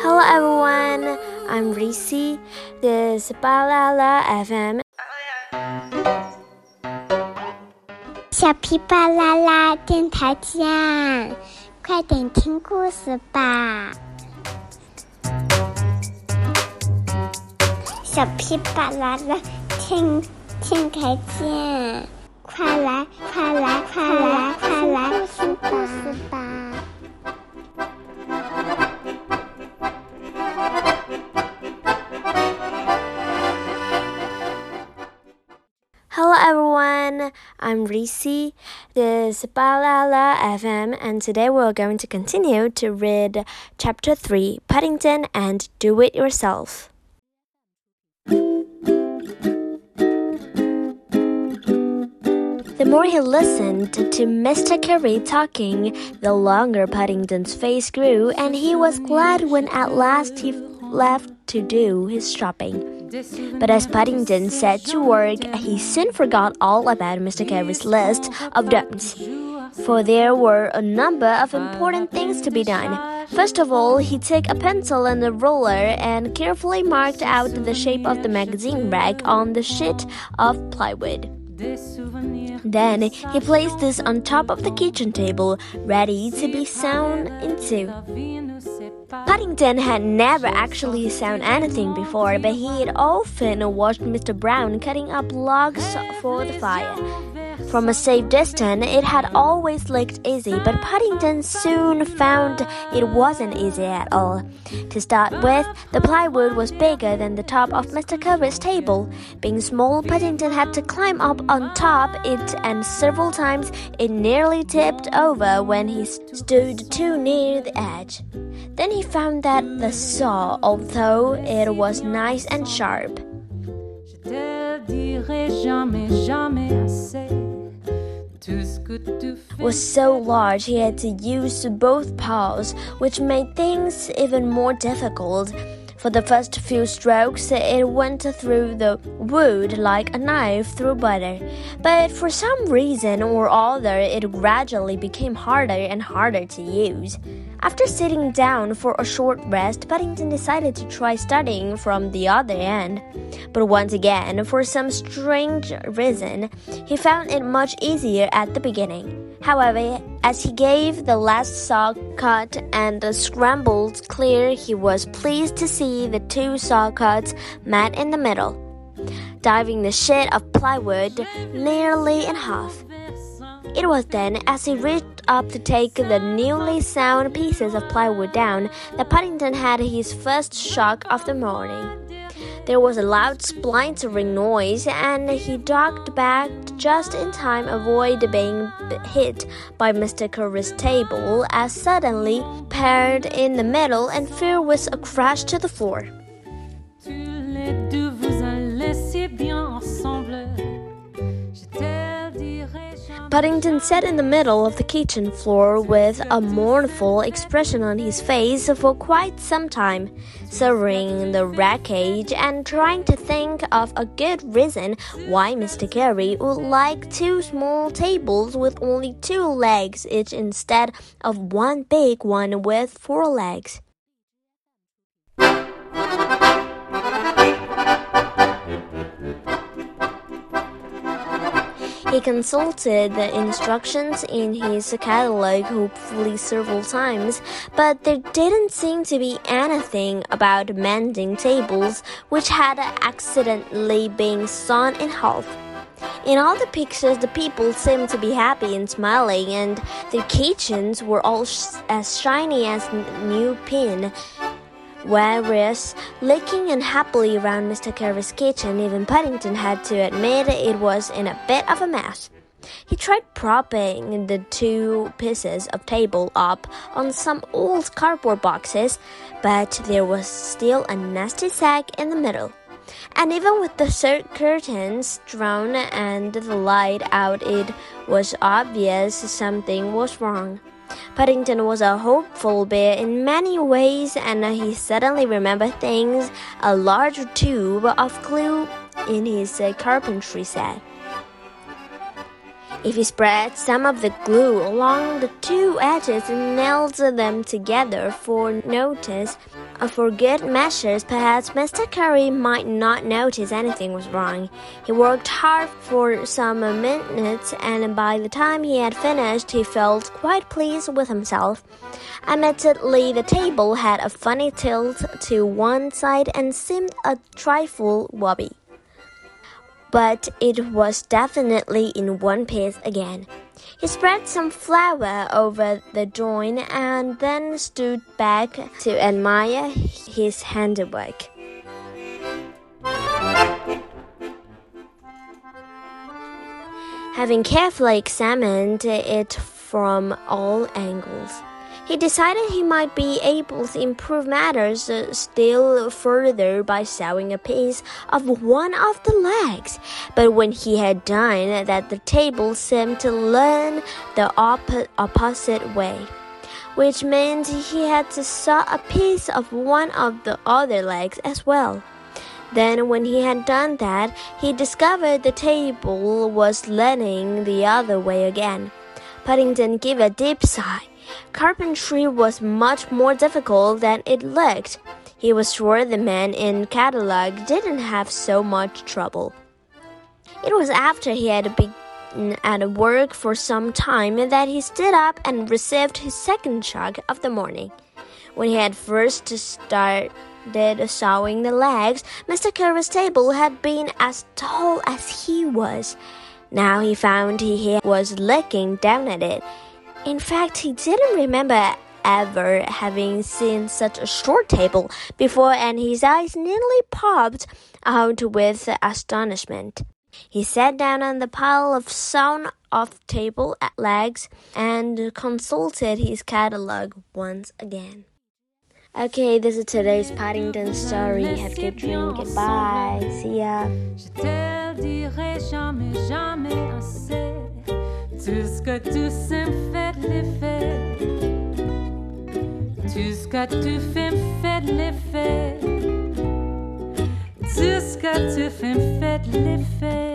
[0.00, 1.18] Hello everyone,
[1.50, 2.38] I'm Reese.
[2.80, 4.80] This is Balala FM.
[8.30, 11.36] 小皮巴啦啦电台见，
[11.84, 13.92] 快点听故事吧！
[18.02, 19.36] 小皮巴啦啦
[19.78, 20.22] 听
[20.62, 22.08] 电台见，
[22.40, 26.38] 快来快来快来快来听故事吧
[36.15, 38.51] ！Hello everyone, I'm Reese.
[38.93, 43.45] This is Balala FM, and today we're going to continue to read
[43.77, 46.91] Chapter 3 Paddington and Do It Yourself.
[48.25, 48.35] The
[52.85, 54.75] more he listened to Mr.
[54.85, 60.51] Curry talking, the longer Paddington's face grew, and he was glad when at last he
[60.81, 63.00] left to do his shopping.
[63.59, 67.47] But as Paddington set to work, he soon forgot all about Mr.
[67.47, 69.19] Curry's list of don'ts.
[69.85, 73.27] For there were a number of important things to be done.
[73.27, 77.73] First of all, he took a pencil and a ruler and carefully marked out the
[77.73, 80.05] shape of the magazine rack on the sheet
[80.39, 81.40] of plywood.
[82.63, 87.87] Then he placed this on top of the kitchen table, ready to be sewn into.
[89.09, 94.37] Paddington had never actually sewn anything before, but he had often watched Mr.
[94.37, 95.85] Brown cutting up logs
[96.21, 96.95] for the fire.
[97.69, 103.57] From a safe distance, it had always looked easy, but Paddington soon found it wasn't
[103.57, 104.43] easy at all.
[104.89, 108.19] To start with, the plywood was bigger than the top of Mr.
[108.21, 109.09] Curry's table.
[109.39, 114.63] Being small, Paddington had to climb up on top it, and several times it nearly
[114.63, 118.21] tipped over when he stood too near the edge.
[118.75, 123.19] Then he found that the saw, although it was nice and sharp,
[129.59, 135.53] was so large he had to use both paws, which made things even more difficult.
[135.97, 141.37] For the first few strokes, it went through the wood like a knife through butter.
[141.83, 147.19] But for some reason or other, it gradually became harder and harder to use.
[147.63, 152.55] After sitting down for a short rest, Paddington decided to try studying from the other
[152.55, 153.03] end.
[153.53, 156.49] But once again, for some strange reason,
[156.87, 159.37] he found it much easier at the beginning.
[159.41, 165.55] However, as he gave the last saw cut and the scrambled clear, he was pleased
[165.57, 168.57] to see the two saw cuts met in the middle,
[169.41, 172.83] diving the sheet of plywood nearly in half.
[173.73, 178.33] It was then, as he reached up to take the newly sewn pieces of plywood
[178.33, 181.97] down, that Paddington had his first shock of the morning.
[182.65, 188.29] There was a loud splintering noise, and he ducked back just in time to avoid
[188.29, 188.71] being
[189.05, 189.45] hit
[189.77, 190.29] by Mr.
[190.29, 195.69] Curry's table as suddenly paired in the middle and fell with a crash to the
[195.69, 196.07] floor.
[203.31, 208.19] Paddington sat in the middle of the kitchen floor with a mournful expression on his
[208.19, 210.13] face for quite some time,
[210.49, 214.97] surveying the wreckage and trying to think of a good reason
[215.27, 215.89] why Mr.
[215.89, 222.25] Curry would like two small tables with only two legs each instead of one big
[222.25, 223.79] one with four legs.
[232.11, 237.41] He consulted the instructions in his catalog hopefully several times,
[237.77, 244.93] but there didn't seem to be anything about mending tables which had accidentally been sawn
[244.95, 245.47] in half.
[246.25, 249.81] In all the pictures, the people seemed to be happy and smiling, and
[250.11, 252.91] the kitchens were all sh as shiny as
[253.23, 254.11] new pin.
[255.03, 257.95] Whereas, looking unhappily around Mr.
[257.95, 262.29] Curry's kitchen, even Paddington had to admit it was in a bit of a mess.
[262.85, 268.99] He tried propping the two pieces of table up on some old cardboard boxes,
[269.41, 272.53] but there was still a nasty sack in the middle.
[273.15, 277.73] And even with the curtains drawn and the light out, it
[278.07, 280.59] was obvious something was wrong.
[281.15, 287.19] Paddington was a hopeful bear in many ways, and he suddenly remembered things a large
[287.33, 288.67] tube of glue
[289.07, 290.81] in his carpentry set.
[292.83, 298.09] If he spread some of the glue along the two edges and nailed them together
[298.09, 299.37] for notice,
[299.89, 301.89] For good measures, perhaps Mr.
[301.89, 304.49] Curry might not notice anything was wrong.
[304.85, 310.11] He worked hard for some minutes, and by the time he had finished, he felt
[310.13, 311.63] quite pleased with himself.
[312.27, 318.51] Admittedly, the table had a funny tilt to one side and seemed a trifle wobbly.
[319.89, 323.25] But it was definitely in one piece again.
[323.81, 331.27] He spread some flour over the joint and then stood back to admire his handiwork.
[337.15, 341.31] Having carefully examined it from all angles,
[341.87, 347.83] he decided he might be able to improve matters still further by sewing a piece
[348.09, 349.79] of one of the legs.
[350.15, 353.81] But when he had done that, the table seemed to lean
[354.15, 356.07] the op opposite way,
[356.75, 361.45] which meant he had to sew a piece of one of the other legs as
[361.45, 361.83] well.
[362.53, 368.25] Then, when he had done that, he discovered the table was leaning the other way
[368.25, 368.71] again.
[369.23, 370.90] Paddington gave a deep sigh.
[371.33, 374.79] Carpentry was much more difficult than it looked.
[375.17, 379.33] He was sure the man in catalog didn't have so much trouble.
[380.43, 381.73] It was after he had been
[382.43, 387.21] at work for some time that he stood up and received his second shock of
[387.21, 387.71] the morning.
[388.35, 390.11] When he had first started
[390.89, 392.53] sawing the legs, Mr.
[392.53, 395.95] Curry's table had been as tall as he was.
[396.49, 399.43] Now he found he was looking down at it.
[400.05, 406.03] In fact, he didn't remember ever having seen such a short table before, and his
[406.03, 407.45] eyes nearly popped
[407.85, 409.83] out with astonishment.
[410.29, 416.93] He sat down on the pile of sewn off table legs and consulted his catalog
[417.13, 418.05] once again.
[418.97, 421.23] Okay, this is today's Paddington story.
[421.23, 422.13] Have a good dream.
[422.13, 422.99] Goodbye.
[423.21, 423.69] See ya.
[428.23, 430.97] Jusqu'à tu sais me faire l'effet.
[432.95, 435.57] Jusqu'à tu fais me faire l'effet.
[437.41, 440.10] Jusqu'à tu fais me faire l'effet.